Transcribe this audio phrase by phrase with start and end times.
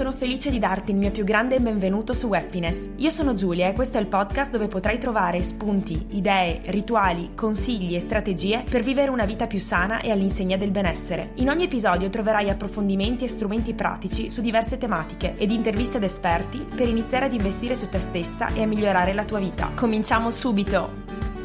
[0.00, 2.88] Sono felice di darti il mio più grande benvenuto su Happiness.
[2.96, 7.94] Io sono Giulia e questo è il podcast dove potrai trovare spunti, idee, rituali, consigli
[7.94, 11.32] e strategie per vivere una vita più sana e all'insegna del benessere.
[11.34, 16.64] In ogni episodio troverai approfondimenti e strumenti pratici su diverse tematiche ed interviste ad esperti
[16.74, 19.70] per iniziare ad investire su te stessa e a migliorare la tua vita.
[19.74, 21.39] Cominciamo subito!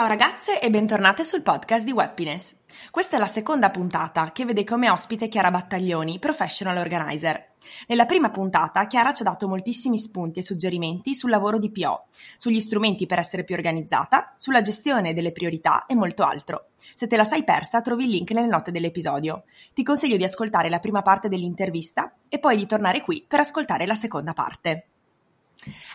[0.00, 2.56] Ciao ragazze e bentornate sul podcast di Happiness.
[2.90, 7.50] Questa è la seconda puntata che vede come ospite Chiara Battaglioni, professional organizer.
[7.86, 12.06] Nella prima puntata Chiara ci ha dato moltissimi spunti e suggerimenti sul lavoro di PO,
[12.38, 16.68] sugli strumenti per essere più organizzata, sulla gestione delle priorità e molto altro.
[16.94, 19.44] Se te la sei persa trovi il link nelle note dell'episodio.
[19.74, 23.84] Ti consiglio di ascoltare la prima parte dell'intervista e poi di tornare qui per ascoltare
[23.84, 24.86] la seconda parte.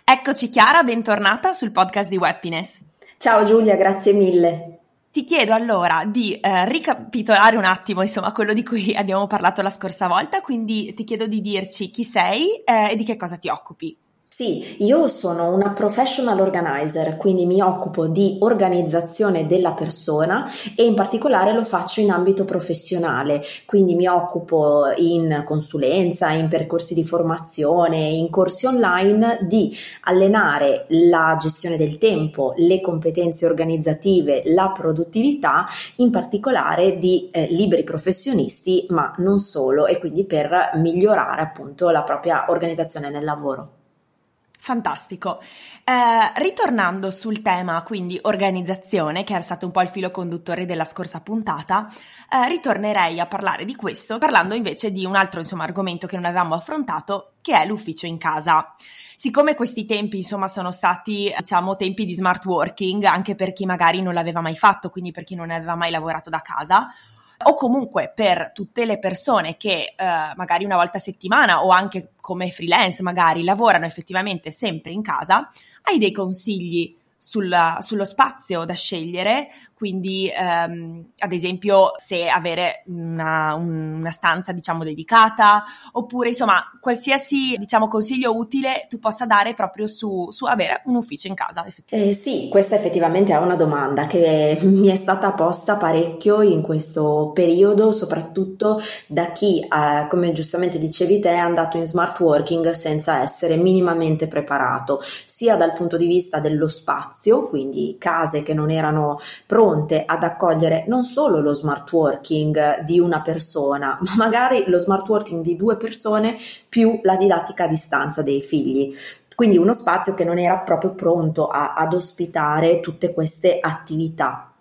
[0.03, 2.83] Eccoci Chiara, bentornata sul podcast di Happiness.
[3.17, 4.79] Ciao Giulia, grazie mille.
[5.11, 9.69] Ti chiedo allora di eh, ricapitolare un attimo, insomma, quello di cui abbiamo parlato la
[9.69, 13.47] scorsa volta, quindi ti chiedo di dirci chi sei eh, e di che cosa ti
[13.47, 13.97] occupi.
[14.37, 20.93] Sì, io sono una professional organizer, quindi mi occupo di organizzazione della persona e in
[20.93, 28.09] particolare lo faccio in ambito professionale, quindi mi occupo in consulenza, in percorsi di formazione,
[28.09, 36.09] in corsi online di allenare la gestione del tempo, le competenze organizzative, la produttività, in
[36.09, 42.47] particolare di eh, liberi professionisti, ma non solo, e quindi per migliorare appunto la propria
[42.49, 43.83] organizzazione nel lavoro.
[44.65, 45.43] Fantastico.
[45.83, 50.85] Eh, ritornando sul tema, quindi organizzazione, che era stato un po' il filo conduttore della
[50.85, 51.87] scorsa puntata,
[52.27, 56.25] eh, ritornerei a parlare di questo, parlando invece di un altro insomma, argomento che non
[56.25, 58.73] avevamo affrontato, che è l'ufficio in casa.
[59.15, 64.01] Siccome questi tempi, insomma, sono stati, diciamo, tempi di smart working, anche per chi magari
[64.01, 66.87] non l'aveva mai fatto, quindi per chi non aveva mai lavorato da casa,
[67.43, 72.11] o comunque per tutte le persone che eh, magari una volta a settimana o anche
[72.19, 75.49] come freelance magari lavorano effettivamente sempre in casa,
[75.83, 83.53] hai dei consigli sulla, sullo spazio da scegliere quindi ehm, ad esempio se avere una,
[83.55, 90.31] una, stanza diciamo dedicata oppure insomma qualsiasi diciamo consiglio utile tu possa dare proprio su,
[90.31, 91.65] su avere un ufficio in casa.
[91.89, 97.31] Eh, sì, questa effettivamente è una domanda che mi è stata posta parecchio in questo
[97.33, 103.21] periodo, soprattutto da chi, eh, come giustamente dicevi te, è andato in smart working senza
[103.21, 109.19] essere minimamente preparato, sia dal punto di vista dello spazio, quindi case che non erano
[109.45, 114.77] pronte pronte ad accogliere non solo lo smart working di una persona, ma magari lo
[114.77, 116.37] smart working di due persone
[116.69, 118.95] più la didattica a distanza dei figli.
[119.33, 124.54] Quindi uno spazio che non era proprio pronto a, ad ospitare tutte queste attività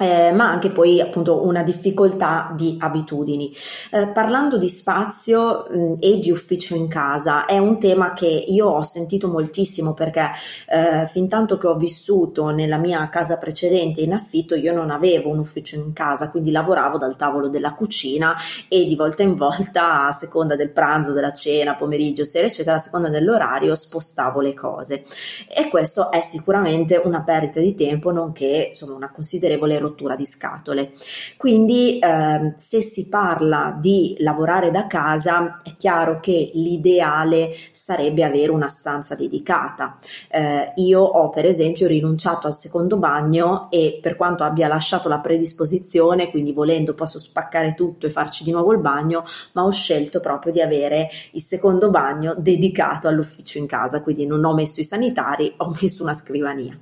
[0.00, 3.54] eh, ma anche poi appunto una difficoltà di abitudini.
[3.90, 8.68] Eh, parlando di spazio mh, e di ufficio in casa, è un tema che io
[8.68, 10.30] ho sentito moltissimo perché
[10.68, 15.28] eh, fin tanto che ho vissuto nella mia casa precedente in affitto, io non avevo
[15.28, 18.34] un ufficio in casa, quindi lavoravo dal tavolo della cucina
[18.68, 22.78] e di volta in volta, a seconda del pranzo, della cena, pomeriggio, sera, eccetera, a
[22.78, 25.04] seconda dell'orario, spostavo le cose.
[25.46, 30.24] E questo è sicuramente una perdita di tempo, nonché insomma una considerevole rottura rottura di
[30.24, 30.92] scatole.
[31.36, 38.50] Quindi eh, se si parla di lavorare da casa è chiaro che l'ideale sarebbe avere
[38.50, 39.98] una stanza dedicata.
[40.30, 45.18] Eh, io ho per esempio rinunciato al secondo bagno e per quanto abbia lasciato la
[45.18, 50.20] predisposizione, quindi volendo posso spaccare tutto e farci di nuovo il bagno, ma ho scelto
[50.20, 54.84] proprio di avere il secondo bagno dedicato all'ufficio in casa, quindi non ho messo i
[54.84, 56.78] sanitari, ho messo una scrivania.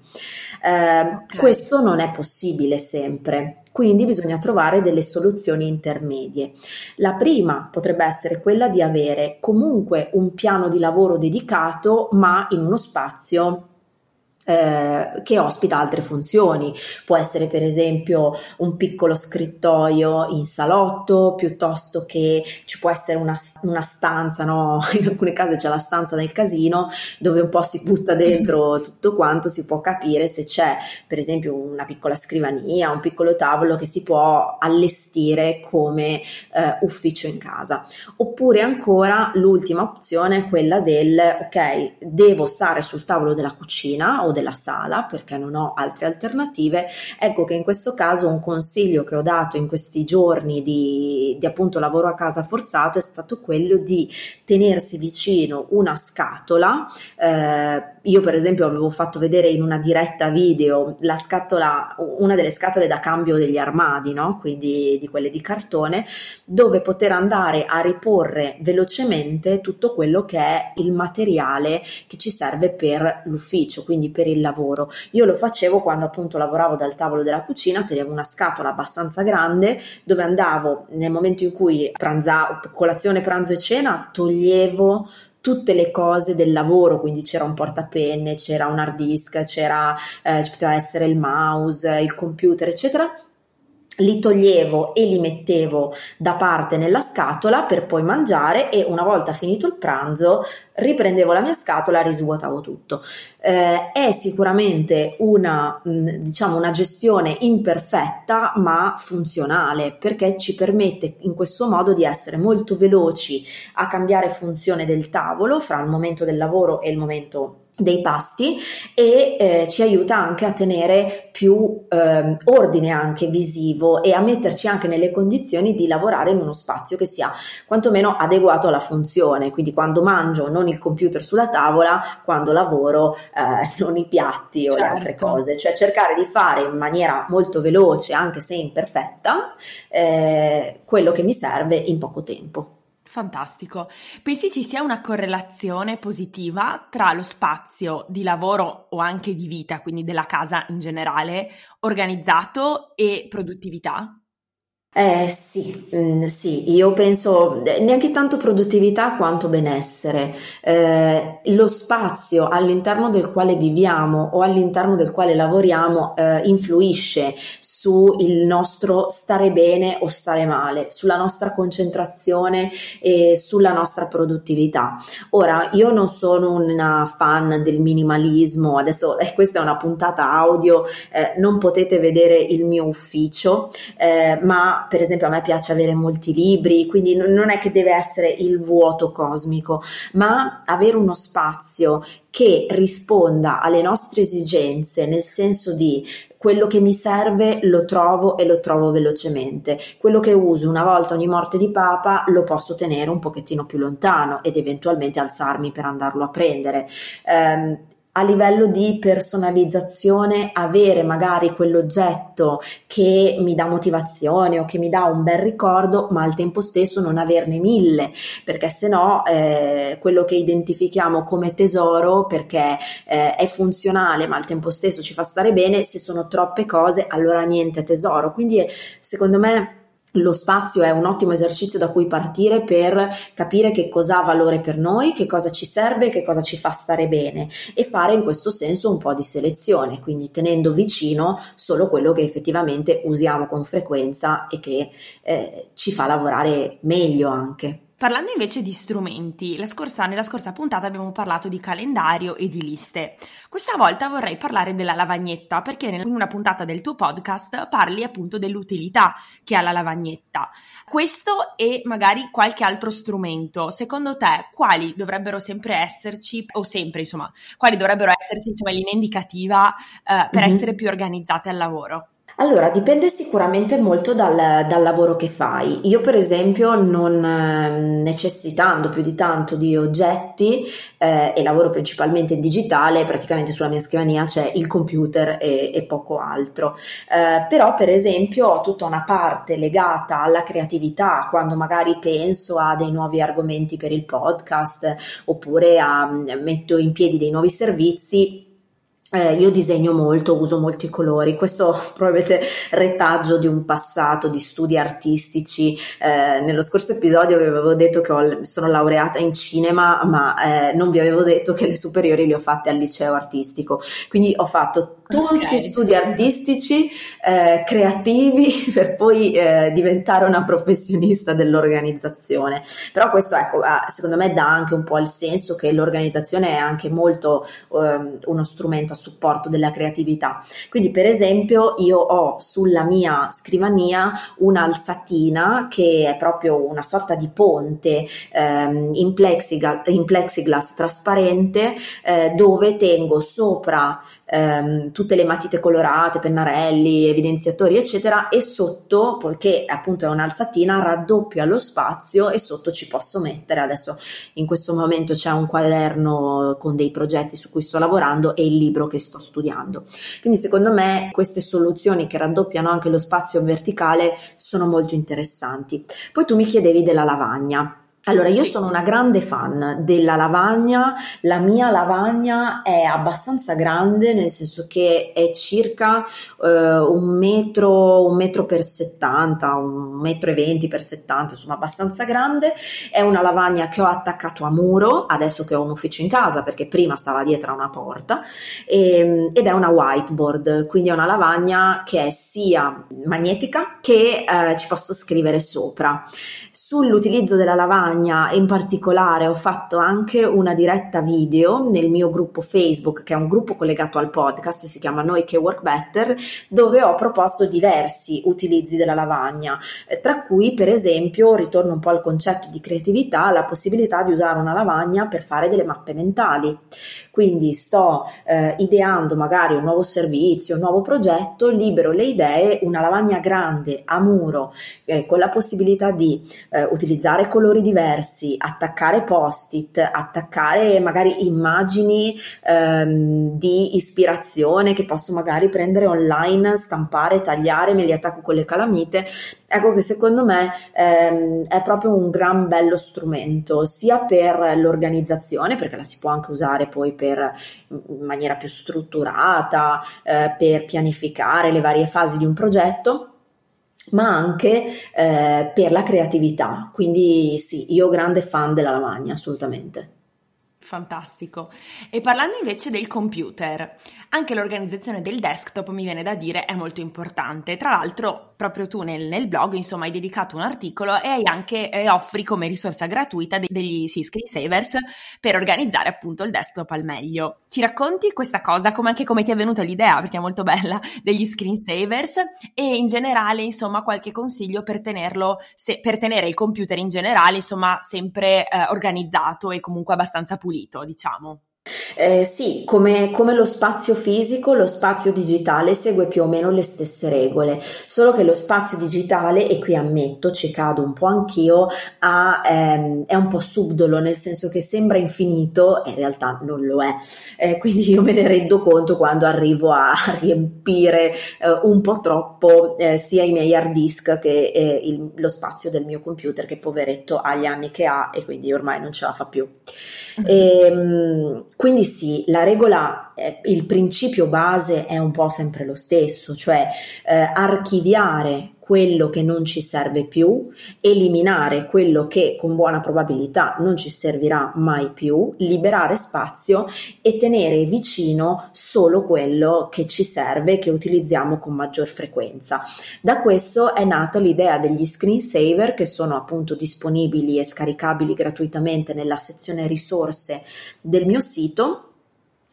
[0.63, 1.39] Eh, okay.
[1.39, 6.53] Questo non è possibile sempre, quindi bisogna trovare delle soluzioni intermedie.
[6.97, 12.61] La prima potrebbe essere quella di avere comunque un piano di lavoro dedicato, ma in
[12.61, 13.68] uno spazio
[14.49, 16.75] eh, che ospita altre funzioni.
[17.05, 23.37] Può essere per esempio un piccolo scrittoio in salotto, piuttosto che ci può essere una,
[23.63, 24.81] una stanza, no?
[24.99, 29.15] in alcune case c'è la stanza del casino dove un po' si butta dentro tutto
[29.15, 33.85] quanto, si può capire se c'è per esempio una piccola scrivania, un piccolo tavolo che
[33.85, 37.85] si può allestire come eh, ufficio in casa.
[38.17, 44.37] Oppure ancora l'ultima opzione è quella del ok, devo stare sul tavolo della cucina o
[44.39, 46.87] della sala perché non ho altre alternative,
[47.19, 51.47] ecco che in questo caso un consiglio che ho dato in questi giorni di, di
[51.47, 54.09] appunto lavoro a casa forzato è stato quello di
[54.45, 56.87] tenersi vicino una scatola.
[57.17, 62.51] Eh, io per esempio avevo fatto vedere in una diretta video la scatola, una delle
[62.51, 64.39] scatole da cambio degli armadi, no?
[64.39, 66.07] quindi di quelle di cartone,
[66.45, 72.71] dove poter andare a riporre velocemente tutto quello che è il materiale che ci serve
[72.71, 74.91] per l'ufficio, quindi per il lavoro.
[75.13, 79.81] Io lo facevo quando appunto lavoravo dal tavolo della cucina, tenevo una scatola abbastanza grande
[80.05, 85.09] dove andavo nel momento in cui pranza, colazione, pranzo e cena, toglievo
[85.41, 90.43] tutte le cose del lavoro, quindi c'era un portapenne, c'era un hard disk, c'era, eh,
[90.45, 93.11] ci poteva essere il mouse, il computer, eccetera
[93.99, 99.33] li toglievo e li mettevo da parte nella scatola per poi mangiare e una volta
[99.33, 103.03] finito il pranzo riprendevo la mia scatola e risvuotavo tutto.
[103.41, 111.35] Eh, è sicuramente una, mm, diciamo, una gestione imperfetta ma funzionale perché ci permette in
[111.35, 113.45] questo modo di essere molto veloci
[113.75, 118.59] a cambiare funzione del tavolo fra il momento del lavoro e il momento dei pasti
[118.95, 124.67] e eh, ci aiuta anche a tenere più eh, ordine anche visivo e a metterci
[124.67, 127.31] anche nelle condizioni di lavorare in uno spazio che sia
[127.67, 129.51] quantomeno adeguato alla funzione.
[129.51, 134.73] Quindi quando mangio non il computer sulla tavola quando lavoro eh, non i piatti o
[134.73, 134.81] certo.
[134.81, 135.57] le altre cose.
[135.57, 139.55] Cioè cercare di fare in maniera molto veloce anche se imperfetta
[139.89, 142.78] eh, quello che mi serve in poco tempo
[143.11, 143.89] Fantastico.
[144.23, 149.81] Pensi ci sia una correlazione positiva tra lo spazio di lavoro o anche di vita,
[149.81, 151.49] quindi della casa in generale,
[151.81, 154.21] organizzato e produttività?
[154.91, 160.35] Eh sì, mm, sì, io penso eh, neanche tanto produttività quanto benessere.
[160.61, 168.45] Eh, lo spazio all'interno del quale viviamo o all'interno del quale lavoriamo eh, influisce sul
[168.45, 172.71] nostro stare bene o stare male, sulla nostra concentrazione
[173.01, 174.97] e sulla nostra produttività.
[175.31, 180.85] Ora, io non sono una fan del minimalismo, adesso eh, questa è una puntata audio,
[181.13, 184.41] eh, non potete vedere il mio ufficio, eh,
[184.89, 188.61] per esempio a me piace avere molti libri, quindi non è che deve essere il
[188.61, 189.83] vuoto cosmico,
[190.13, 196.05] ma avere uno spazio che risponda alle nostre esigenze, nel senso di
[196.37, 199.79] quello che mi serve lo trovo e lo trovo velocemente.
[199.99, 203.79] Quello che uso una volta ogni morte di papa lo posso tenere un pochettino più
[203.79, 206.87] lontano ed eventualmente alzarmi per andarlo a prendere.
[207.27, 207.79] Um,
[208.13, 215.05] a livello di personalizzazione avere magari quell'oggetto che mi dà motivazione o che mi dà
[215.05, 218.11] un bel ricordo, ma al tempo stesso non averne mille,
[218.45, 224.47] perché se no eh, quello che identifichiamo come tesoro perché eh, è funzionale, ma al
[224.47, 228.33] tempo stesso ci fa stare bene, se sono troppe cose, allora niente tesoro.
[228.33, 228.67] Quindi
[229.01, 229.78] secondo me
[230.13, 234.61] lo spazio è un ottimo esercizio da cui partire per capire che cosa ha valore
[234.61, 238.23] per noi, che cosa ci serve, che cosa ci fa stare bene e fare in
[238.23, 243.65] questo senso un po' di selezione, quindi tenendo vicino solo quello che effettivamente usiamo con
[243.65, 244.91] frequenza e che
[245.23, 247.88] eh, ci fa lavorare meglio anche.
[247.99, 252.63] Parlando invece di strumenti, la scorsa, nella scorsa puntata abbiamo parlato di calendario e di
[252.63, 253.17] liste.
[253.49, 258.39] Questa volta vorrei parlare della lavagnetta perché in una puntata del tuo podcast parli appunto
[258.39, 260.49] dell'utilità che ha la lavagnetta.
[260.87, 267.29] Questo e magari qualche altro strumento, secondo te quali dovrebbero sempre esserci, o sempre insomma,
[267.57, 270.55] quali dovrebbero esserci insomma, in linea indicativa eh, per mm-hmm.
[270.55, 272.11] essere più organizzate al lavoro?
[272.41, 275.81] Allora, dipende sicuramente molto dal, dal, lavoro che fai.
[275.89, 280.65] Io, per esempio, non ehm, necessitando più di tanto di oggetti
[280.99, 285.83] eh, e lavoro principalmente in digitale, praticamente sulla mia scrivania c'è il computer e, e
[285.83, 286.77] poco altro.
[287.11, 292.77] Eh, però, per esempio, ho tutta una parte legata alla creatività, quando magari penso a
[292.77, 298.48] dei nuovi argomenti per il podcast oppure a, metto in piedi dei nuovi servizi
[299.11, 304.77] eh, io disegno molto, uso molti colori, questo probabilmente retaggio di un passato di studi
[304.77, 305.77] artistici.
[305.99, 310.73] Eh, nello scorso episodio vi avevo detto che ho, sono laureata in cinema, ma eh,
[310.75, 313.81] non vi avevo detto che le superiori le ho fatte al liceo artistico.
[314.09, 315.71] Quindi ho fatto tutti okay.
[315.71, 316.91] studi artistici,
[317.25, 322.63] eh, creativi, per poi eh, diventare una professionista dell'organizzazione.
[322.93, 326.91] Però questo, ecco, secondo me dà anche un po' il senso che l'organizzazione è anche
[326.91, 330.45] molto ehm, uno strumento supporto della creatività.
[330.69, 337.29] Quindi, per esempio, io ho sulla mia scrivania un'alzatina che è proprio una sorta di
[337.29, 341.75] ponte ehm, in, plexiglass, in, plexiglass, trasparente
[342.05, 349.65] eh, dove tengo sopra ehm, tutte le matite colorate, pennarelli, evidenziatori, eccetera, e sotto, poiché
[349.67, 353.61] appunto è un'alzatina, raddoppia lo spazio e sotto ci posso mettere.
[353.61, 353.99] Adesso
[354.35, 358.57] in questo momento c'è un quaderno con dei progetti su cui sto lavorando e il
[358.57, 359.85] libro che sto studiando.
[360.21, 365.85] Quindi secondo me queste soluzioni che raddoppiano anche lo spazio verticale sono molto interessanti.
[366.13, 367.88] Poi tu mi chiedevi della lavagna.
[368.09, 374.31] Allora, io sono una grande fan della lavagna, la mia lavagna è abbastanza grande, nel
[374.31, 376.07] senso che è circa
[376.43, 382.05] eh, un metro, un metro per 70, un metro e venti per 70, insomma abbastanza
[382.05, 382.55] grande,
[382.91, 386.43] è una lavagna che ho attaccato a muro, adesso che ho un ufficio in casa,
[386.43, 388.23] perché prima stava dietro a una porta,
[388.67, 394.25] e, ehm, ed è una whiteboard, quindi è una lavagna che è sia magnetica che
[394.27, 396.07] eh, ci posso scrivere sopra.
[396.51, 403.03] Sull'utilizzo della lavagna in particolare ho fatto anche una diretta video nel mio gruppo Facebook,
[403.03, 406.17] che è un gruppo collegato al podcast, si chiama Noi che Work Better,
[406.49, 411.91] dove ho proposto diversi utilizzi della lavagna, eh, tra cui per esempio, ritorno un po'
[411.91, 416.57] al concetto di creatività, la possibilità di usare una lavagna per fare delle mappe mentali.
[417.19, 422.81] Quindi sto eh, ideando magari un nuovo servizio, un nuovo progetto, libero le idee, una
[422.81, 429.79] lavagna grande a muro eh, con la possibilità di eh, utilizzare colori diversi, attaccare post-it,
[429.79, 437.91] attaccare magari immagini ehm, di ispirazione che posso magari prendere online, stampare, tagliare, me li
[437.93, 439.05] attacco con le calamite
[439.51, 445.77] Ecco che secondo me ehm, è proprio un gran bello strumento, sia per l'organizzazione, perché
[445.77, 447.33] la si può anche usare poi per,
[447.69, 453.13] in maniera più strutturata, eh, per pianificare le varie fasi di un progetto
[453.91, 456.71] ma anche eh, per la creatività.
[456.73, 459.93] Quindi sì, io grande fan della lavagna, assolutamente.
[460.59, 461.51] Fantastico.
[461.89, 463.77] E parlando invece del computer,
[464.11, 467.57] anche l'organizzazione del desktop mi viene da dire è molto importante.
[467.57, 471.71] Tra l'altro, proprio tu nel, nel blog, insomma, hai dedicato un articolo e hai anche
[471.71, 474.77] eh, offri come risorsa gratuita de- degli sì, screensavers
[475.21, 477.41] per organizzare appunto il desktop al meglio.
[477.49, 480.81] Ci racconti questa cosa, come anche come ti è venuta l'idea, perché è molto bella,
[481.03, 482.19] degli screensavers
[482.55, 487.39] e in generale, insomma, qualche consiglio per tenerlo, se, per tenere il computer in generale,
[487.39, 491.41] insomma, sempre eh, organizzato e comunque abbastanza pulito, diciamo.
[491.97, 496.63] Eh, sì, come, come, lo spazio fisico, lo spazio digitale segue più o meno le
[496.63, 501.69] stesse regole, solo che lo spazio digitale, e qui ammetto, ci cado un po' anch'io,
[502.01, 506.65] ha, ehm, è un po' subdolo, nel senso che sembra infinito e in realtà non
[506.65, 506.95] lo è.
[507.37, 512.77] Eh, quindi io me ne rendo conto quando arrivo a riempire eh, un po' troppo
[512.79, 516.59] eh, sia i miei hard disk che eh, il, lo spazio del mio computer, che
[516.59, 519.47] poveretto ha gli anni che ha e quindi ormai non ce la fa più.
[520.25, 525.75] E, ehm, quindi sì, la regola, eh, il principio base è un po' sempre lo
[525.75, 526.69] stesso, cioè
[527.07, 530.47] eh, archiviare quello che non ci serve più,
[530.83, 536.67] eliminare quello che con buona probabilità non ci servirà mai più, liberare spazio
[537.01, 542.61] e tenere vicino solo quello che ci serve che utilizziamo con maggior frequenza.
[543.01, 549.17] Da questo è nata l'idea degli screensaver che sono appunto disponibili e scaricabili gratuitamente nella
[549.17, 550.43] sezione risorse
[550.83, 551.88] del mio sito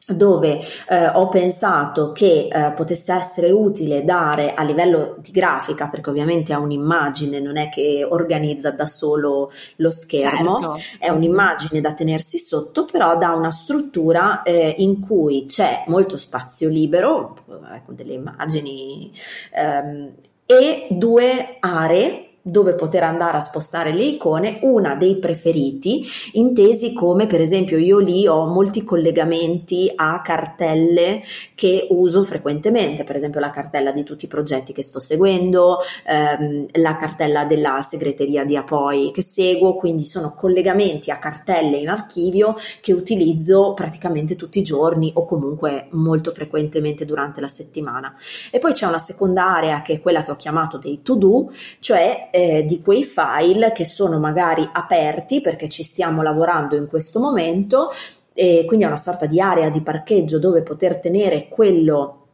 [0.07, 6.09] dove eh, ho pensato che eh, potesse essere utile dare a livello di grafica, perché
[6.09, 10.77] ovviamente ha un'immagine, non è che organizza da solo lo schermo, certo.
[11.00, 16.69] è un'immagine da tenersi sotto, però dà una struttura eh, in cui c'è molto spazio
[16.69, 19.12] libero, con ecco, delle immagini,
[19.53, 20.13] ehm,
[20.45, 27.25] e due aree dove poter andare a spostare le icone, una dei preferiti, intesi come
[27.25, 31.23] per esempio io lì ho molti collegamenti a cartelle
[31.55, 36.67] che uso frequentemente, per esempio la cartella di tutti i progetti che sto seguendo, ehm,
[36.73, 42.53] la cartella della segreteria di Apoi che seguo, quindi sono collegamenti a cartelle in archivio
[42.79, 48.15] che utilizzo praticamente tutti i giorni o comunque molto frequentemente durante la settimana.
[48.51, 51.51] E poi c'è una seconda area che è quella che ho chiamato dei to do,
[51.79, 57.22] cioè eh, di quei file che sono magari aperti perché ci stiamo lavorando in questo
[57.22, 57.92] momento
[58.34, 62.25] e quindi è una sorta di area di parcheggio dove poter tenere quello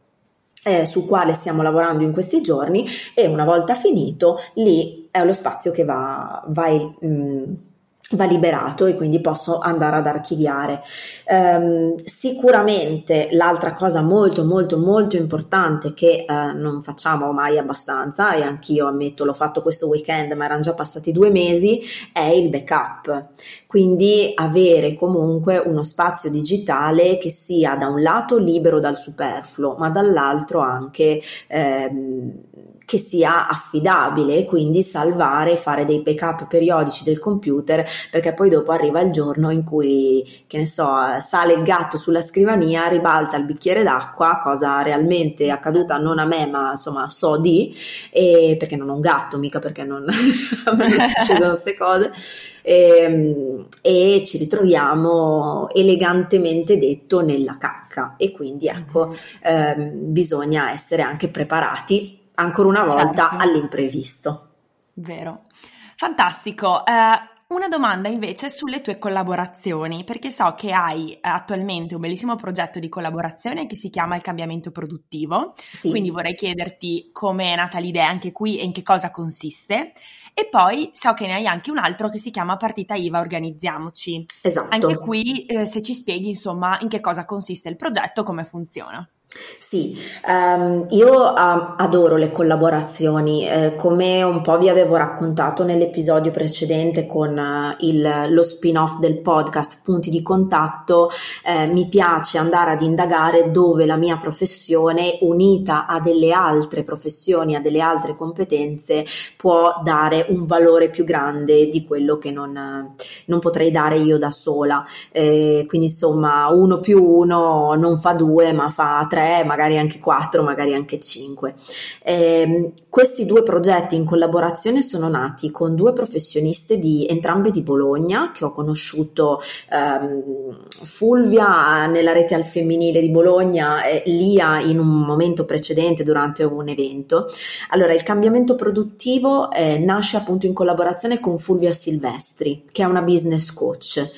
[0.64, 5.32] eh, su quale stiamo lavorando in questi giorni e una volta finito lì è lo
[5.32, 7.52] spazio che va, va mh, mm,
[8.10, 10.82] va liberato e quindi posso andare ad archiviare.
[11.26, 18.42] Um, sicuramente l'altra cosa molto molto molto importante che uh, non facciamo mai abbastanza e
[18.42, 21.80] anch'io ammetto l'ho fatto questo weekend ma erano già passati due mesi
[22.12, 23.28] è il backup
[23.66, 29.90] quindi avere comunque uno spazio digitale che sia da un lato libero dal superfluo ma
[29.90, 32.32] dall'altro anche ehm,
[32.84, 38.72] che sia affidabile e quindi salvare, fare dei backup periodici del computer perché poi dopo
[38.72, 40.86] arriva il giorno in cui, che ne so,
[41.20, 46.46] sale il gatto sulla scrivania, ribalta il bicchiere d'acqua, cosa realmente accaduta non a me
[46.46, 47.74] ma insomma so di,
[48.10, 50.04] e, perché non ho un gatto, mica perché non,
[50.64, 52.12] a me non succedono queste cose.
[52.62, 59.12] E, ehm, e, ci ritroviamo elegantemente detto nella cacca e quindi ecco
[59.42, 63.36] ehm, bisogna essere anche preparati ancora una volta certo.
[63.38, 64.48] all'imprevisto.
[64.94, 65.42] Vero.
[65.96, 66.82] Fantastico.
[66.86, 72.78] Uh, una domanda invece sulle tue collaborazioni, perché so che hai attualmente un bellissimo progetto
[72.78, 75.90] di collaborazione che si chiama il cambiamento produttivo, sì.
[75.90, 79.92] quindi vorrei chiederti come è nata l'idea anche qui e in che cosa consiste.
[80.34, 84.24] E poi so che ne hai anche un altro che si chiama Partita IVA Organizziamoci.
[84.40, 84.72] Esatto.
[84.72, 89.06] Anche qui eh, se ci spieghi insomma in che cosa consiste il progetto, come funziona.
[89.58, 89.96] Sì,
[90.26, 97.06] um, io uh, adoro le collaborazioni, eh, come un po' vi avevo raccontato nell'episodio precedente
[97.06, 101.08] con uh, il, lo spin-off del podcast Punti di contatto,
[101.46, 107.54] eh, mi piace andare ad indagare dove la mia professione unita a delle altre professioni,
[107.54, 109.06] a delle altre competenze,
[109.38, 112.94] può dare un valore più grande di quello che non,
[113.26, 114.84] non potrei dare io da sola.
[115.10, 119.98] Eh, quindi insomma, uno più uno non fa due, ma fa tre tre, magari anche
[119.98, 121.54] quattro, magari anche cinque.
[122.02, 128.32] Eh, questi due progetti in collaborazione sono nati con due professioniste di entrambe di Bologna
[128.32, 134.88] che ho conosciuto ehm, Fulvia nella rete al femminile di Bologna e Lia in un
[134.88, 137.28] momento precedente durante un evento.
[137.70, 143.02] Allora, il cambiamento produttivo eh, nasce appunto in collaborazione con Fulvia Silvestri, che è una
[143.02, 144.10] business coach.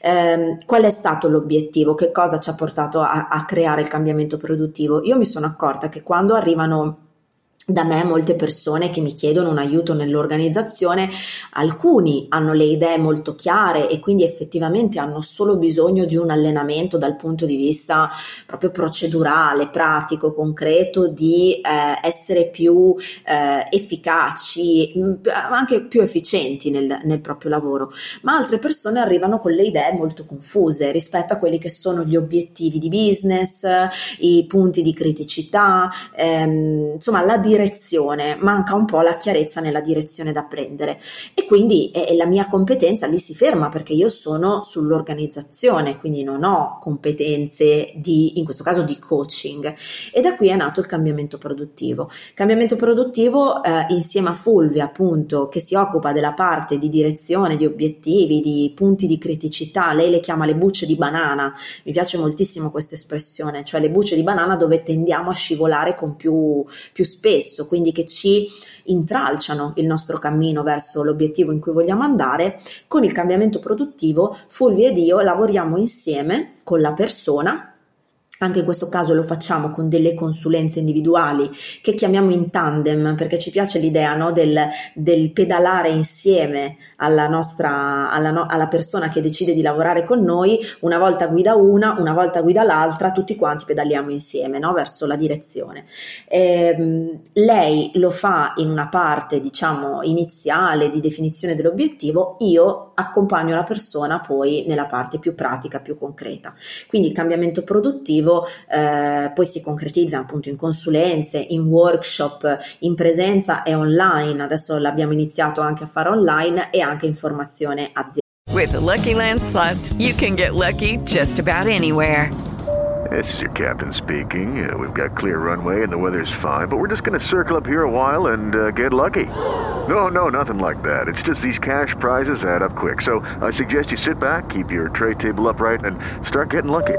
[0.00, 1.94] Eh, qual è stato l'obiettivo?
[1.94, 4.51] Che cosa ci ha portato a, a creare il cambiamento produttivo?
[4.52, 5.02] Produttivo.
[5.02, 6.98] Io mi sono accorta che quando arrivano
[7.66, 11.10] da me molte persone che mi chiedono un aiuto nell'organizzazione,
[11.52, 16.98] alcuni hanno le idee molto chiare e quindi effettivamente hanno solo bisogno di un allenamento
[16.98, 18.10] dal punto di vista
[18.46, 25.12] proprio procedurale, pratico, concreto, di eh, essere più eh, efficaci, mm,
[25.50, 30.24] anche più efficienti nel, nel proprio lavoro, ma altre persone arrivano con le idee molto
[30.24, 33.64] confuse rispetto a quelli che sono gli obiettivi di business,
[34.18, 37.50] i punti di criticità, ehm, insomma la direzione,
[38.40, 41.00] manca un po' la chiarezza nella direzione da prendere.
[41.34, 46.44] E quindi eh, la mia competenza lì si ferma perché io sono sull'organizzazione, quindi non
[46.44, 49.74] ho competenze di, in questo caso di coaching.
[50.12, 52.10] E da qui è nato il cambiamento produttivo.
[52.34, 57.66] Cambiamento produttivo eh, insieme a Fulvia appunto che si occupa della parte di direzione, di
[57.66, 62.70] obiettivi, di punti di criticità, lei le chiama le bucce di banana, mi piace moltissimo
[62.70, 67.41] questa espressione, cioè le bucce di banana dove tendiamo a scivolare con più, più spesso
[67.42, 68.48] spesso, quindi che ci
[68.84, 74.88] intralciano il nostro cammino verso l'obiettivo in cui vogliamo andare, con il cambiamento produttivo Fulvio
[74.88, 77.71] ed io lavoriamo insieme con la persona
[78.44, 81.50] anche in questo caso lo facciamo con delle consulenze individuali
[81.80, 88.10] che chiamiamo in tandem perché ci piace l'idea no, del, del, pedalare insieme alla nostra
[88.10, 90.58] alla, no, alla, persona che decide di lavorare con noi.
[90.80, 95.16] Una volta guida una, una volta guida l'altra, tutti quanti pedaliamo insieme no, verso la
[95.16, 95.84] direzione.
[96.26, 103.62] Eh, lei lo fa in una parte, diciamo, iniziale di definizione dell'obiettivo, io accompagno la
[103.62, 106.54] persona poi nella parte più pratica, più concreta.
[106.88, 112.94] Quindi il cambiamento produttivo lavorativo eh, poi si concretizza appunto in consulenze, in workshop, in
[112.94, 114.42] presenza e online.
[114.42, 118.20] Adesso l'abbiamo iniziato anche a fare online e anche in formazione aziendale.
[118.52, 122.30] With the Lucky Land slots, you can get lucky just about anywhere.
[123.10, 124.64] This is your captain speaking.
[124.64, 127.56] Uh, we've got clear runway and the weather's fine, but we're just going to circle
[127.56, 129.26] up here a while and uh, get lucky.
[129.86, 131.08] No, no, nothing like that.
[131.08, 133.02] It's just these cash prizes add up quick.
[133.02, 136.98] So I suggest you sit back, keep your tray table upright, and start getting lucky.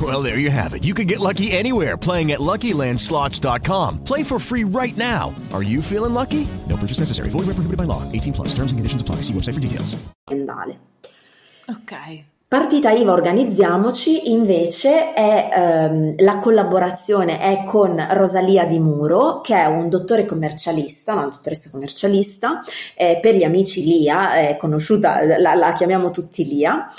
[0.00, 0.84] Well, there you have it.
[0.84, 4.04] You can get lucky anywhere playing at LuckyLandSlots.com.
[4.04, 5.34] Play for free right now.
[5.52, 6.46] Are you feeling lucky?
[6.68, 7.30] No purchase necessary.
[7.30, 8.04] Void where prohibited by law.
[8.12, 8.48] 18 plus.
[8.48, 9.22] Terms and conditions apply.
[9.22, 9.96] See website for details.
[11.68, 12.24] Ok.
[12.48, 19.66] Partita IVA Organizziamoci invece è ehm, la collaborazione è con Rosalia Di Muro che è
[19.66, 22.62] un dottore commercialista, una dottoressa commercialista,
[22.96, 26.90] eh, per gli amici Lia, è conosciuta, la, la chiamiamo tutti Lia,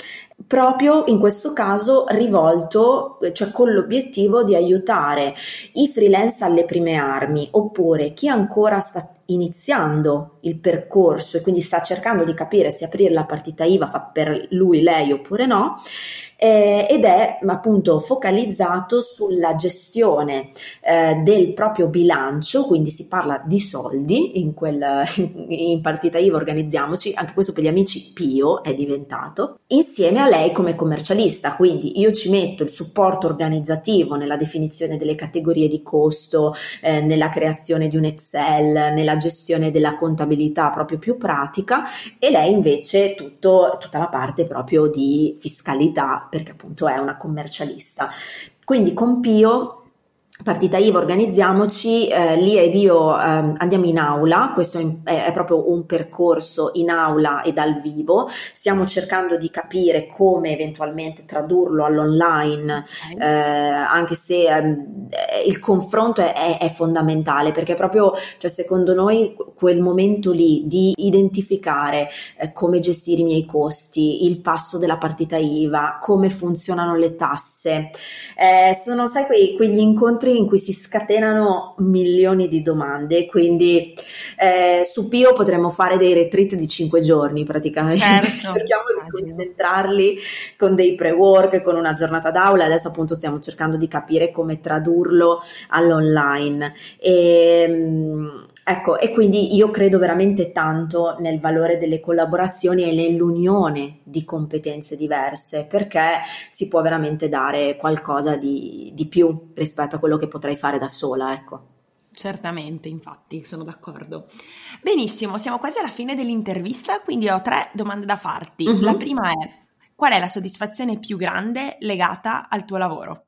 [0.50, 5.32] proprio in questo caso rivolto, cioè con l'obiettivo di aiutare
[5.74, 11.80] i freelance alle prime armi oppure chi ancora sta iniziando il percorso e quindi sta
[11.80, 15.80] cercando di capire se aprire la partita IVA fa per lui, lei oppure no,
[16.42, 23.60] eh, ed è appunto focalizzato sulla gestione eh, del proprio bilancio, quindi si parla di
[23.60, 25.04] soldi in, quel,
[25.48, 30.50] in partita IVA organizziamoci, anche questo per gli amici Pio è diventato, insieme a lei
[30.50, 36.54] come commercialista, quindi io ci metto il supporto organizzativo nella definizione delle categorie di costo,
[36.80, 41.84] eh, nella creazione di un Excel, nella gestione della contabilità proprio più pratica
[42.18, 48.08] e lei invece tutto, tutta la parte proprio di fiscalità perché appunto è una commercialista.
[48.64, 49.79] Quindi con Pio
[50.42, 55.70] Partita IVA, organizziamoci, eh, Lia ed io eh, andiamo in aula, questo è, è, proprio
[55.70, 62.86] un percorso in aula e dal vivo, stiamo cercando di capire come eventualmente tradurlo all'online,
[63.18, 65.08] eh, anche se ehm,
[65.44, 72.08] il confronto è, è, fondamentale perché proprio, cioè, secondo noi, quel momento lì di identificare
[72.38, 77.90] eh, come gestire i miei costi, il passo della partita IVA, come funzionano le tasse,
[78.38, 83.94] eh, sono, sai, quei, quegli incontri in cui si scatenano milioni di domande, quindi
[84.36, 88.52] eh, su Pio potremmo fare dei retreat di cinque giorni praticamente, certo.
[88.58, 90.18] cerchiamo di concentrarli
[90.56, 95.40] con dei pre-work, con una giornata d'aula, adesso appunto stiamo cercando di capire come tradurlo
[95.68, 96.74] all'online.
[96.98, 103.98] E, ehm, Ecco, e quindi io credo veramente tanto nel valore delle collaborazioni e nell'unione
[104.04, 110.16] di competenze diverse, perché si può veramente dare qualcosa di, di più rispetto a quello
[110.16, 111.62] che potrei fare da sola, ecco.
[112.12, 114.28] Certamente, infatti, sono d'accordo.
[114.80, 118.68] Benissimo, siamo quasi alla fine dell'intervista, quindi ho tre domande da farti.
[118.68, 118.82] Uh-huh.
[118.82, 119.50] La prima è,
[119.96, 123.24] qual è la soddisfazione più grande legata al tuo lavoro?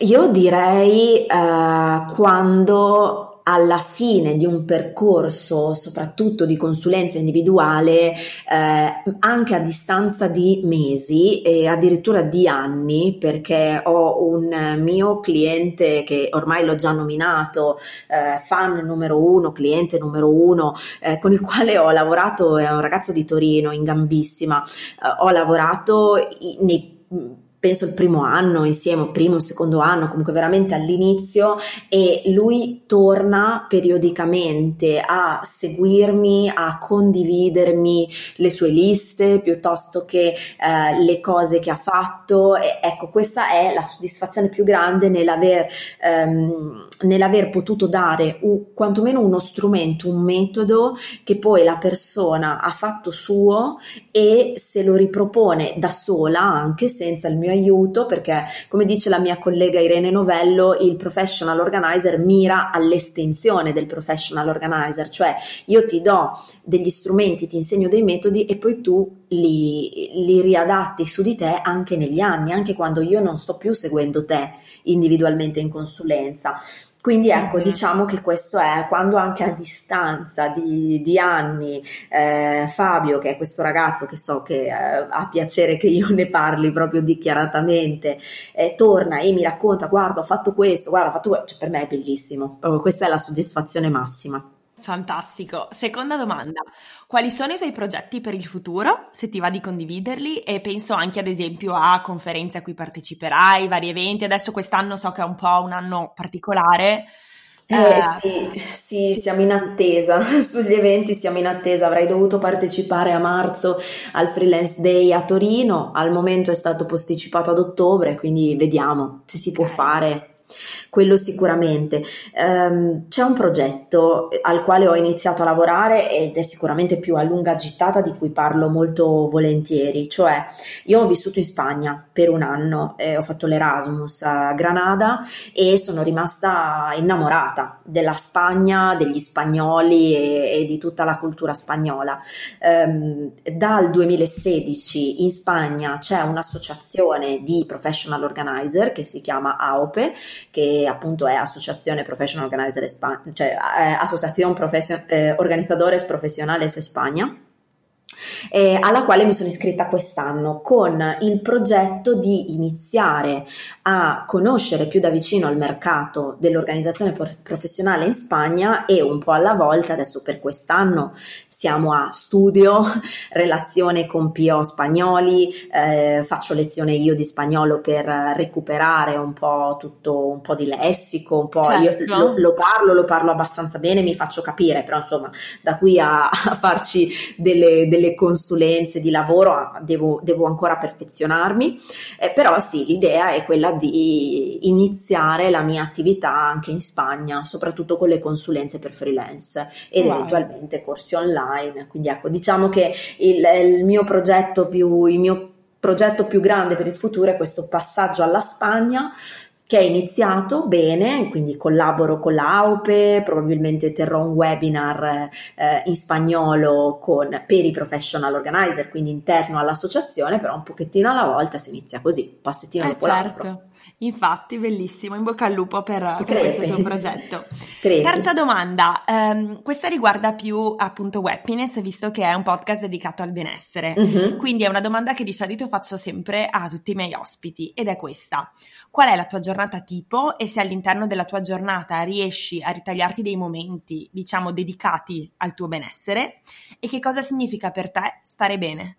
[0.00, 9.54] Io direi uh, quando alla fine di un percorso, soprattutto di consulenza individuale, eh, anche
[9.54, 16.64] a distanza di mesi e addirittura di anni, perché ho un mio cliente che ormai
[16.64, 17.78] l'ho già nominato,
[18.08, 22.80] eh, fan numero uno, cliente numero uno, eh, con il quale ho lavorato, è un
[22.80, 26.14] ragazzo di Torino, in gambissima, eh, ho lavorato
[26.60, 26.94] nei
[27.66, 31.56] penso il primo anno insieme, primo, secondo anno, comunque veramente all'inizio
[31.88, 41.18] e lui torna periodicamente a seguirmi, a condividermi le sue liste piuttosto che eh, le
[41.18, 42.54] cose che ha fatto.
[42.54, 45.66] E ecco questa è la soddisfazione più grande nell'aver,
[46.00, 52.70] ehm, nell'aver potuto dare un, quantomeno uno strumento, un metodo che poi la persona ha
[52.70, 53.78] fatto suo
[54.12, 57.54] e se lo ripropone da sola anche senza il mio aiuto
[58.06, 64.48] perché come dice la mia collega Irene Novello il professional organizer mira all'estensione del professional
[64.48, 65.34] organizer cioè
[65.66, 71.04] io ti do degli strumenti ti insegno dei metodi e poi tu li, li riadatti
[71.04, 75.60] su di te anche negli anni anche quando io non sto più seguendo te individualmente
[75.60, 76.54] in consulenza
[77.06, 83.18] Quindi ecco, diciamo che questo è quando anche a distanza di, di anni eh, Fabio,
[83.18, 87.02] che è questo ragazzo che so che eh, ha piacere che io ne parli proprio
[87.02, 88.18] dichiaratamente,
[88.52, 91.70] eh, torna e mi racconta guarda ho fatto questo, guarda ho fatto questo, cioè, per
[91.70, 94.55] me è bellissimo, proprio questa è la soddisfazione massima.
[94.86, 95.66] Fantastico.
[95.72, 96.60] Seconda domanda,
[97.08, 100.38] quali sono i tuoi progetti per il futuro, se ti va di condividerli?
[100.38, 104.22] E penso anche ad esempio a conferenze a cui parteciperai, vari eventi.
[104.22, 107.04] Adesso quest'anno so che è un po' un anno particolare.
[107.66, 112.38] Eh, eh sì, sì, sì, siamo in attesa, sugli eventi siamo in attesa, avrei dovuto
[112.38, 113.80] partecipare a marzo
[114.12, 119.36] al Freelance Day a Torino, al momento è stato posticipato ad ottobre, quindi vediamo se
[119.36, 120.35] si può fare
[120.90, 122.02] quello sicuramente.
[122.34, 127.22] Um, c'è un progetto al quale ho iniziato a lavorare ed è sicuramente più a
[127.22, 130.46] lunga gittata di cui parlo molto volentieri, cioè
[130.84, 135.20] io ho vissuto in Spagna per un anno, eh, ho fatto l'Erasmus a Granada
[135.52, 142.18] e sono rimasta innamorata della Spagna, degli spagnoli e, e di tutta la cultura spagnola.
[142.60, 150.14] Um, dal 2016 in Spagna c'è un'associazione di professional organizer che si chiama AOPE,
[150.50, 153.56] che appunto è Associazione Professional Organizer España, cioè
[153.98, 157.45] Asociación Profession, eh, Organizadores Profesionales España
[158.50, 163.46] eh, alla quale mi sono iscritta quest'anno con il progetto di iniziare
[163.82, 169.54] a conoscere più da vicino il mercato dell'organizzazione professionale in Spagna e un po' alla
[169.54, 171.14] volta, adesso per quest'anno
[171.48, 172.82] siamo a studio,
[173.30, 178.04] relazione con PO spagnoli, eh, faccio lezione io di spagnolo per
[178.36, 182.02] recuperare un po' tutto, un po' di lessico, un po' certo.
[182.02, 185.98] io lo, lo, parlo, lo parlo abbastanza bene, mi faccio capire, però insomma da qui
[185.98, 191.80] a, a farci delle, delle consulenze di lavoro devo, devo ancora perfezionarmi,
[192.18, 197.96] eh, però sì, l'idea è quella di iniziare la mia attività anche in Spagna, soprattutto
[197.96, 200.14] con le consulenze per freelance ed wow.
[200.14, 201.86] eventualmente corsi online.
[201.88, 206.86] Quindi ecco, diciamo che il, il mio progetto più, il mio progetto più grande per
[206.86, 209.12] il futuro è questo passaggio alla Spagna
[209.66, 215.96] che è iniziato bene, quindi collaboro con la AOPE, probabilmente terrò un webinar eh, in
[215.96, 221.70] spagnolo con, per i professional organizer, quindi interno all'associazione, però un pochettino alla volta si
[221.70, 223.42] inizia così, passettino eh, dopo certo.
[223.42, 223.64] l'altro.
[224.00, 227.46] Infatti, bellissimo, in bocca al lupo per, per questo tuo progetto.
[227.80, 228.02] Crepi.
[228.02, 233.32] Terza domanda, um, questa riguarda più appunto Happiness, visto che è un podcast dedicato al
[233.32, 233.94] benessere.
[233.98, 234.36] Mm-hmm.
[234.36, 237.88] Quindi è una domanda che di solito faccio sempre a tutti i miei ospiti ed
[237.88, 238.52] è questa.
[238.96, 243.20] Qual è la tua giornata tipo e se all'interno della tua giornata riesci a ritagliarti
[243.20, 246.40] dei momenti, diciamo, dedicati al tuo benessere
[246.80, 248.96] e che cosa significa per te stare bene?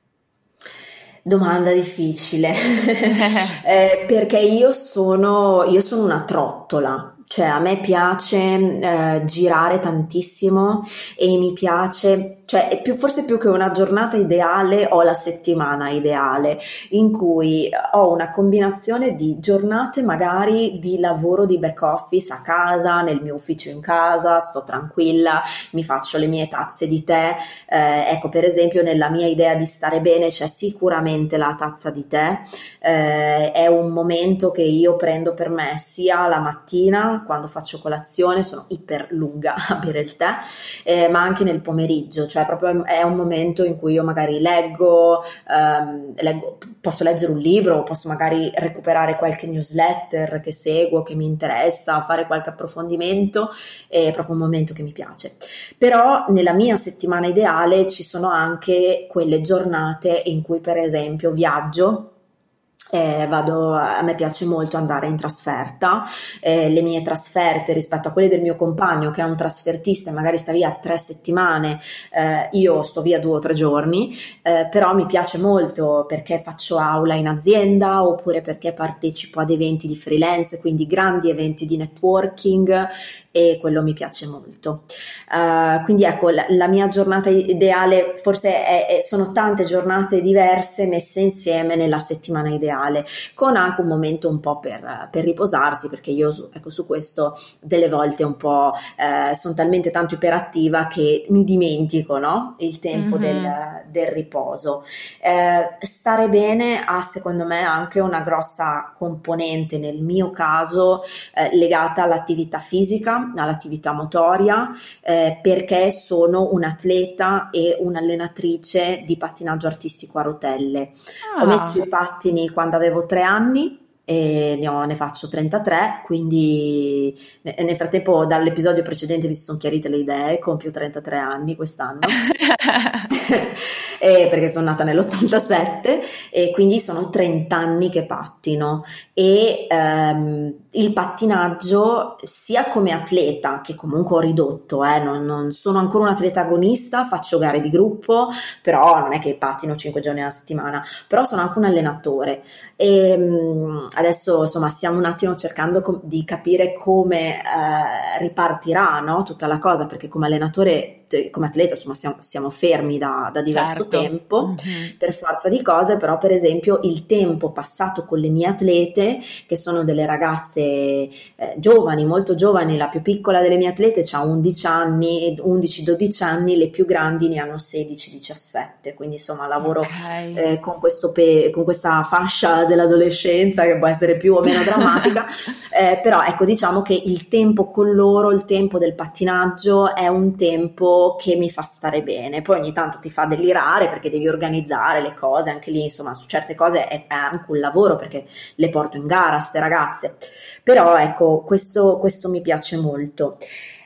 [1.23, 2.53] Domanda difficile,
[3.65, 8.38] eh, perché io sono, io sono una trottola, cioè a me piace
[8.80, 10.88] eh, girare tantissimo
[11.18, 16.58] e mi piace, cioè più, forse più che una giornata ideale ho la settimana ideale
[16.92, 23.02] in cui ho una combinazione di giornate magari di lavoro di back office a casa,
[23.02, 27.36] nel mio ufficio in casa, sto tranquilla, mi faccio le mie tazze di tè,
[27.68, 32.08] eh, ecco per esempio nella mia idea di stare bene c'è sicuramente la tazza di
[32.08, 32.40] tè,
[32.80, 38.43] eh, è un momento che io prendo per me sia la mattina quando faccio colazione,
[38.43, 40.38] sono iper lunga a bere il tè,
[40.84, 45.23] eh, ma anche nel pomeriggio, cioè proprio è un momento in cui io magari leggo,
[45.49, 51.25] ehm, leggo, posso leggere un libro, posso magari recuperare qualche newsletter che seguo, che mi
[51.25, 53.49] interessa, fare qualche approfondimento,
[53.88, 55.36] è proprio un momento che mi piace.
[55.77, 62.12] Però nella mia settimana ideale ci sono anche quelle giornate in cui per esempio viaggio
[62.91, 66.04] eh, vado, a me piace molto andare in trasferta,
[66.39, 70.13] eh, le mie trasferte rispetto a quelle del mio compagno che è un trasfertista e
[70.13, 71.80] magari sta via tre settimane,
[72.12, 76.78] eh, io sto via due o tre giorni, eh, però mi piace molto perché faccio
[76.78, 82.88] aula in azienda oppure perché partecipo ad eventi di freelance, quindi grandi eventi di networking
[83.38, 84.84] e quello mi piace molto.
[85.32, 90.88] Uh, quindi ecco, la, la, mia giornata ideale forse è, è, sono tante giornate diverse
[90.88, 96.10] messe insieme nella settimana ideale, con anche un momento un po' per, per riposarsi, perché
[96.10, 101.43] io ecco, su questo delle volte un po' eh, sono talmente tanto iperattiva che mi
[101.43, 102.56] dimentico no?
[102.60, 103.43] il tempo mm-hmm.
[103.43, 104.84] del, del, riposo.
[105.21, 111.04] Eh, stare bene ha secondo me anche una grossa componente nel mio caso
[111.36, 119.68] eh, legata all'attività fisica all'attività motoria eh, perché sono un atleta e un'allenatrice di pattinaggio
[119.68, 120.92] artistico a rotelle.
[121.36, 121.44] Ah.
[121.44, 127.13] Ho messo i pattini quando avevo tre anni e ne, ho, ne faccio 33, quindi
[127.41, 132.08] nel frattempo dall'episodio precedente mi si sono chiarite le idee, compio 33 anni quest'anno,
[134.00, 136.00] perché sono nata nell'87
[136.32, 138.86] e quindi sono 30 anni che pattino.
[139.13, 145.80] E um, il pattinaggio sia come atleta, che comunque ho ridotto, eh, non, non sono
[145.80, 148.30] ancora un atleta agonista, faccio gare di gruppo,
[148.62, 152.43] però non è che pattino 5 giorni alla settimana, però sono anche un allenatore.
[152.78, 159.23] E um, adesso insomma stiamo un attimo cercando com- di capire come eh, ripartirà no,
[159.23, 163.41] tutta la cosa perché come allenatore cioè, come atleta insomma siamo, siamo fermi da, da
[163.41, 164.02] diverso certo.
[164.02, 164.98] tempo mm-hmm.
[164.98, 169.56] per forza di cose però per esempio il tempo passato con le mie atlete che
[169.56, 171.10] sono delle ragazze eh,
[171.58, 176.70] giovani molto giovani la più piccola delle mie atlete ha 11 anni 11-12 anni le
[176.70, 180.36] più grandi ne hanno 16-17 quindi insomma lavoro okay.
[180.36, 180.80] eh, con,
[181.13, 185.26] pe- con, questa fascia dell'adolescenza che può essere più o meno drammatica
[185.72, 190.36] eh, però ecco diciamo che il tempo con loro il tempo del pattinaggio è un
[190.36, 192.41] tempo che mi fa stare bene.
[192.41, 196.27] Poi ogni tanto ti fa delirare perché devi organizzare le cose, anche lì insomma su
[196.27, 200.17] certe cose è, anche un lavoro perché le porto in gara ste ragazze.
[200.63, 203.38] Però ecco, questo, questo mi piace molto.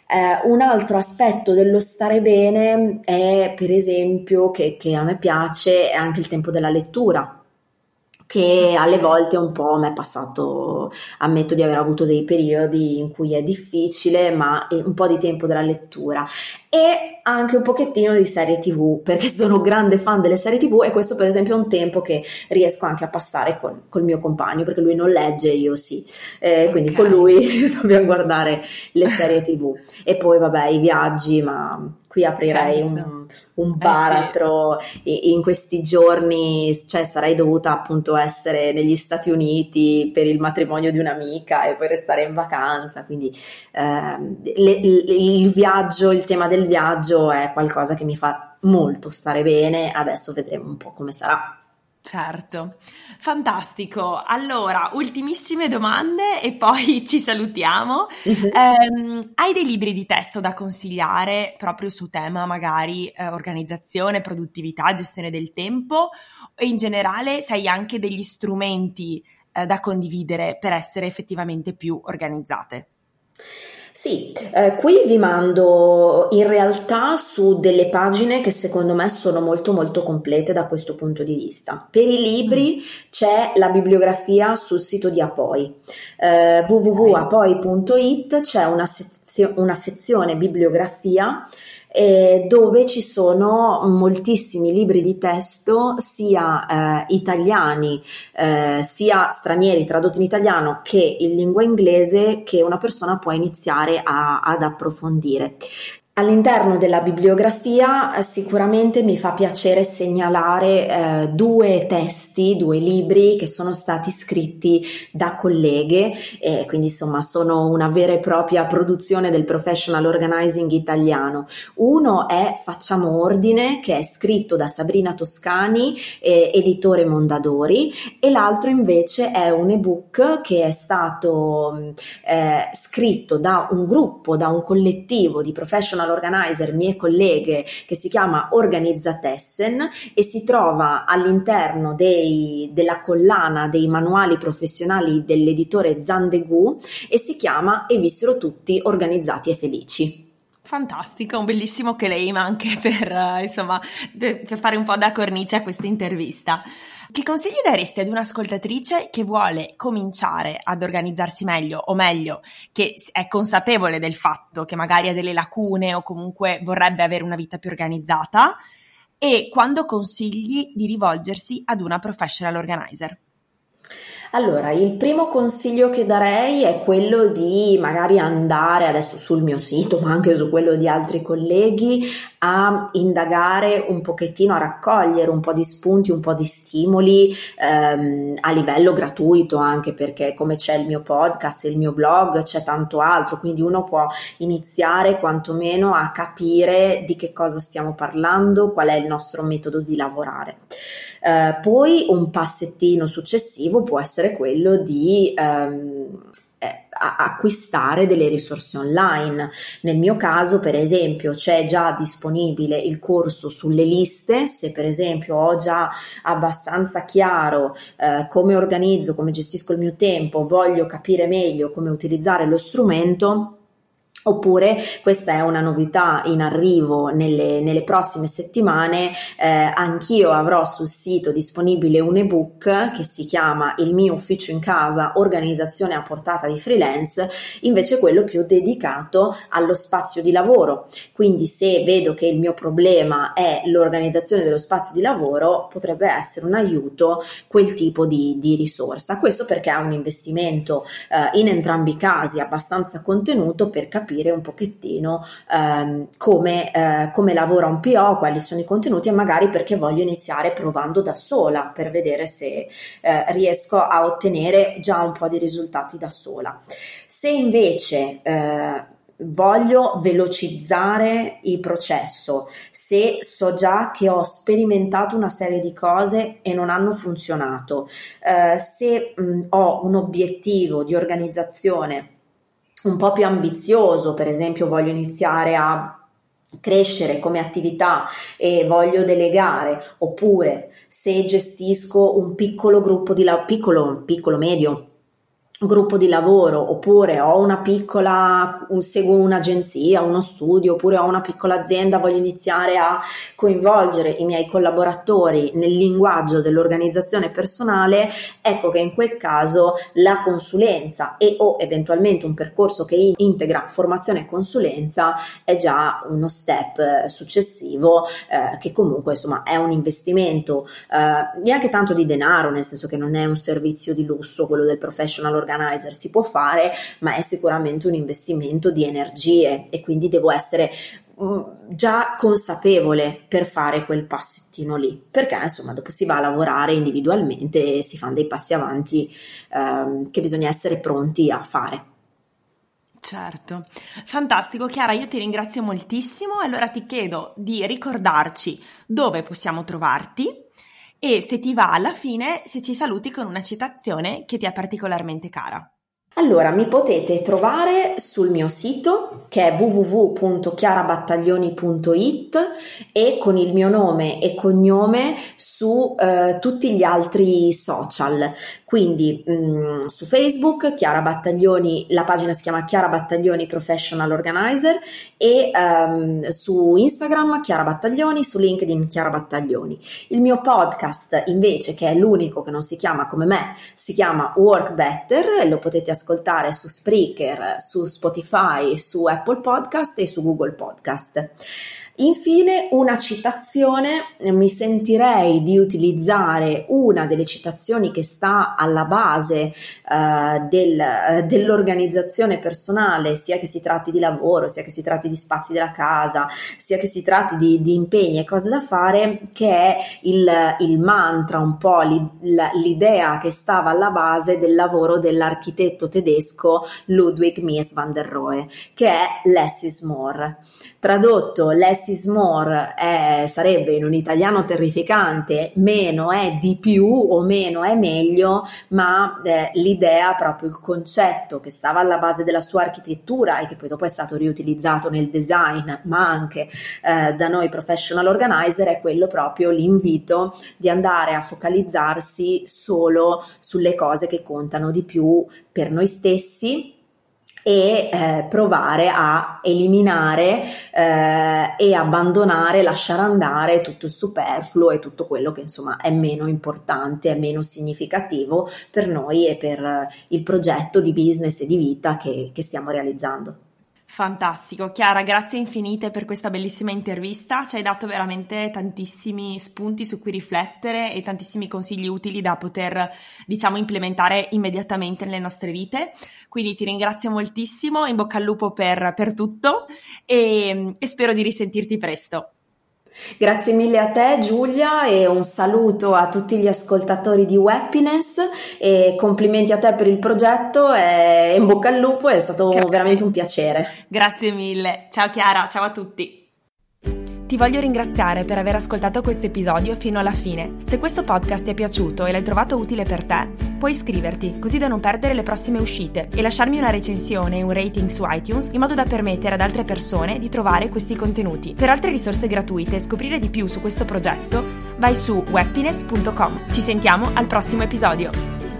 [0.07, 5.89] Eh, un altro aspetto dello stare bene è per esempio che, che a me piace
[5.89, 7.41] è anche il tempo della lettura
[8.31, 13.11] che alle volte un po' mi è passato, ammetto di aver avuto dei periodi in
[13.11, 16.25] cui è difficile, ma un po' di tempo della lettura
[16.73, 20.91] e anche un pochettino di serie tv perché sono grande fan delle serie tv e
[20.91, 24.63] questo per esempio è un tempo che riesco anche a passare con, col mio compagno
[24.63, 26.01] perché lui non legge io sì
[26.39, 26.71] eh, okay.
[26.71, 28.61] quindi con lui dobbiamo guardare
[28.93, 29.73] le serie tv
[30.05, 32.85] e poi vabbè i viaggi ma qui aprirei certo.
[32.85, 35.31] un, un, baratro eh sì.
[35.31, 40.99] in questi giorni, cioè sarei dovuta appunto essere negli Stati Uniti per il matrimonio di
[40.99, 43.31] un'amica e poi restare in vacanza, quindi
[43.71, 43.81] eh,
[44.57, 49.43] le, le, il viaggio, il tema del viaggio è qualcosa che mi fa molto stare
[49.43, 51.61] bene, adesso vedremo un po' come sarà.
[52.03, 52.77] Certo,
[53.19, 54.21] fantastico.
[54.25, 58.07] Allora, ultimissime domande e poi ci salutiamo.
[58.23, 58.49] Uh-huh.
[58.53, 64.93] Um, hai dei libri di testo da consigliare proprio su tema magari eh, organizzazione, produttività,
[64.93, 66.09] gestione del tempo
[66.55, 71.99] e in generale se hai anche degli strumenti eh, da condividere per essere effettivamente più
[72.03, 72.87] organizzate?
[73.93, 79.73] Sì, eh, qui vi mando in realtà su delle pagine che secondo me sono molto
[79.73, 81.85] molto complete da questo punto di vista.
[81.89, 83.07] Per i libri mm.
[83.09, 85.73] c'è la bibliografia sul sito di Apoi,
[86.17, 91.47] eh, www.apoi.it c'è una, sezio- una sezione bibliografia
[91.93, 98.01] eh, dove ci sono moltissimi libri di testo sia eh, italiani
[98.33, 104.01] eh, sia stranieri tradotti in italiano che in lingua inglese che una persona può iniziare
[104.03, 105.57] a, ad approfondire.
[106.21, 113.47] All'interno della bibliografia eh, sicuramente mi fa piacere segnalare eh, due testi, due libri che
[113.47, 119.45] sono stati scritti da colleghe, eh, quindi insomma sono una vera e propria produzione del
[119.45, 121.47] professional organizing italiano.
[121.77, 128.69] Uno è Facciamo Ordine, che è scritto da Sabrina Toscani, eh, editore Mondadori, e l'altro
[128.69, 135.41] invece è un ebook che è stato eh, scritto da un gruppo, da un collettivo
[135.41, 143.01] di professional organizer, mie colleghe, che si chiama Organizzatessen e si trova all'interno dei, della
[143.01, 150.29] collana dei manuali professionali dell'editore Zandegu e si chiama E vissero tutti organizzati e felici.
[150.63, 153.81] Fantastico, un bellissimo claim anche per, uh, insomma,
[154.17, 156.63] per fare un po' da cornice a questa intervista.
[157.11, 163.27] Che consigli daresti ad un'ascoltatrice che vuole cominciare ad organizzarsi meglio o meglio, che è
[163.27, 167.69] consapevole del fatto che magari ha delle lacune o comunque vorrebbe avere una vita più
[167.69, 168.55] organizzata
[169.17, 173.19] e quando consigli di rivolgersi ad una professional organizer?
[174.33, 179.99] Allora, il primo consiglio che darei è quello di magari andare adesso sul mio sito,
[179.99, 182.05] ma anche su quello di altri colleghi,
[182.39, 188.35] a indagare un pochettino, a raccogliere un po' di spunti, un po' di stimoli ehm,
[188.39, 193.01] a livello gratuito, anche perché come c'è il mio podcast, il mio blog, c'è tanto
[193.01, 198.95] altro, quindi uno può iniziare quantomeno a capire di che cosa stiamo parlando, qual è
[198.95, 200.55] il nostro metodo di lavorare.
[201.23, 209.51] Eh, poi un passettino successivo può essere quello di ehm, eh, acquistare delle risorse online.
[209.81, 215.35] Nel mio caso, per esempio, c'è già disponibile il corso sulle liste, se per esempio
[215.35, 215.89] ho già
[216.23, 222.47] abbastanza chiaro eh, come organizzo, come gestisco il mio tempo, voglio capire meglio come utilizzare
[222.47, 223.60] lo strumento,
[224.23, 230.87] Oppure questa è una novità in arrivo nelle, nelle prossime settimane, eh, anch'io avrò sul
[230.87, 236.47] sito disponibile un ebook che si chiama Il mio ufficio in casa, organizzazione a portata
[236.47, 237.27] di freelance,
[237.61, 240.87] invece quello più dedicato allo spazio di lavoro.
[241.13, 246.45] Quindi se vedo che il mio problema è l'organizzazione dello spazio di lavoro, potrebbe essere
[246.45, 249.17] un aiuto quel tipo di, di risorsa.
[249.17, 254.31] Questo perché è un investimento eh, in entrambi i casi abbastanza contenuto per capire capire
[254.31, 259.49] un pochettino ehm, come, eh, come lavora un PO, quali sono i contenuti e magari
[259.49, 262.67] perché voglio iniziare provando da sola per vedere se
[262.99, 266.61] eh, riesco a ottenere già un po' di risultati da sola.
[267.05, 268.85] Se invece eh,
[269.23, 276.53] voglio velocizzare il processo, se so già che ho sperimentato una serie di cose e
[276.53, 277.87] non hanno funzionato,
[278.23, 282.19] eh, se mh, ho un obiettivo di organizzazione
[282.83, 285.95] un po' più ambizioso, per esempio voglio iniziare a
[286.59, 288.05] crescere come attività
[288.37, 294.90] e voglio delegare, oppure se gestisco un piccolo gruppo di lavoro, piccolo, piccolo, medio
[295.67, 301.59] gruppo di lavoro oppure ho una piccola seguo un'agenzia, uno studio oppure ho una piccola
[301.59, 302.99] azienda, voglio iniziare a
[303.35, 308.09] coinvolgere i miei collaboratori nel linguaggio dell'organizzazione personale,
[308.41, 314.21] ecco che in quel caso la consulenza e o eventualmente un percorso che integra formazione
[314.21, 321.39] e consulenza è già uno step successivo eh, che comunque insomma è un investimento eh,
[321.43, 324.79] neanche tanto di denaro, nel senso che non è un servizio di lusso quello del
[324.79, 330.09] professional organization organizer si può fare, ma è sicuramente un investimento di energie e quindi
[330.09, 330.71] devo essere
[331.21, 336.73] mm, già consapevole per fare quel passettino lì, perché insomma dopo si va a lavorare
[336.73, 339.13] individualmente e si fanno dei passi avanti
[339.49, 341.89] ehm, che bisogna essere pronti a fare.
[343.01, 343.65] Certo,
[344.05, 344.67] fantastico.
[344.67, 350.49] Chiara, io ti ringrazio moltissimo, allora ti chiedo di ricordarci dove possiamo trovarti
[351.03, 354.53] e se ti va alla fine se ci saluti con una citazione che ti è
[354.53, 355.67] particolarmente cara.
[356.15, 362.37] Allora, mi potete trovare sul mio sito che è www.chiarabattaglioni.it
[362.91, 368.29] e con il mio nome e cognome su eh, tutti gli altri social.
[368.65, 374.79] Quindi mh, mm, su Facebook, Chiara Battaglioni, la pagina si chiama Chiara Battaglioni Professional Organizer
[375.15, 379.79] e um, su Instagram Chiara Battaglioni, su LinkedIn Chiara Battaglioni.
[380.09, 384.33] Il mio podcast invece, che è l'unico che non si chiama come me, si chiama
[384.35, 390.23] Work Better, lo potete ascoltare ascoltare su Spreaker, su Spotify, su Apple Podcast e su
[390.23, 391.29] Google Podcast.
[391.95, 399.53] Infine, una citazione, mi sentirei di utilizzare una delle citazioni che sta alla base
[399.89, 405.09] uh, del, uh, dell'organizzazione personale, sia che si tratti di lavoro, sia che si tratti
[405.09, 406.27] di spazi della casa,
[406.57, 410.29] sia che si tratti di, di impegni e cose da fare, che è il,
[410.59, 417.73] il mantra, un po' l'idea che stava alla base del lavoro dell'architetto tedesco Ludwig Mies
[417.73, 420.37] van der Rohe, che è less is more.
[420.81, 427.21] Tradotto, less is more è, sarebbe in un italiano terrificante, meno è di più o
[427.21, 432.63] meno è meglio, ma eh, l'idea, proprio il concetto che stava alla base della sua
[432.63, 436.49] architettura e che poi dopo è stato riutilizzato nel design, ma anche
[436.81, 443.75] eh, da noi professional organizer, è quello proprio l'invito di andare a focalizzarsi solo sulle
[443.75, 446.79] cose che contano di più per noi stessi
[447.43, 455.07] e eh, provare a eliminare eh, e abbandonare, lasciare andare tutto il superfluo e tutto
[455.07, 460.81] quello che insomma è meno importante, è meno significativo per noi e per il progetto
[460.81, 463.50] di business e di vita che, che stiamo realizzando.
[463.91, 469.99] Fantastico, Chiara, grazie infinite per questa bellissima intervista, ci hai dato veramente tantissimi spunti su
[469.99, 472.89] cui riflettere e tantissimi consigli utili da poter,
[473.27, 475.91] diciamo, implementare immediatamente nelle nostre vite.
[476.29, 479.65] Quindi ti ringrazio moltissimo, in bocca al lupo per, per tutto
[480.05, 482.29] e, e spero di risentirti presto.
[483.17, 488.19] Grazie mille a te Giulia e un saluto a tutti gli ascoltatori di Happiness
[488.57, 492.69] e complimenti a te per il progetto e in bocca al lupo, è stato Grazie.
[492.69, 493.85] veramente un piacere.
[493.87, 496.20] Grazie mille, ciao Chiara, ciao a tutti.
[497.31, 500.55] Ti voglio ringraziare per aver ascoltato questo episodio fino alla fine.
[500.65, 504.57] Se questo podcast ti è piaciuto e l'hai trovato utile per te, puoi iscriverti così
[504.57, 508.49] da non perdere le prossime uscite e lasciarmi una recensione e un rating su iTunes
[508.51, 511.53] in modo da permettere ad altre persone di trovare questi contenuti.
[511.53, 514.43] Per altre risorse gratuite e scoprire di più su questo progetto,
[514.75, 516.51] vai su webpines.com.
[516.51, 518.50] Ci sentiamo al prossimo episodio.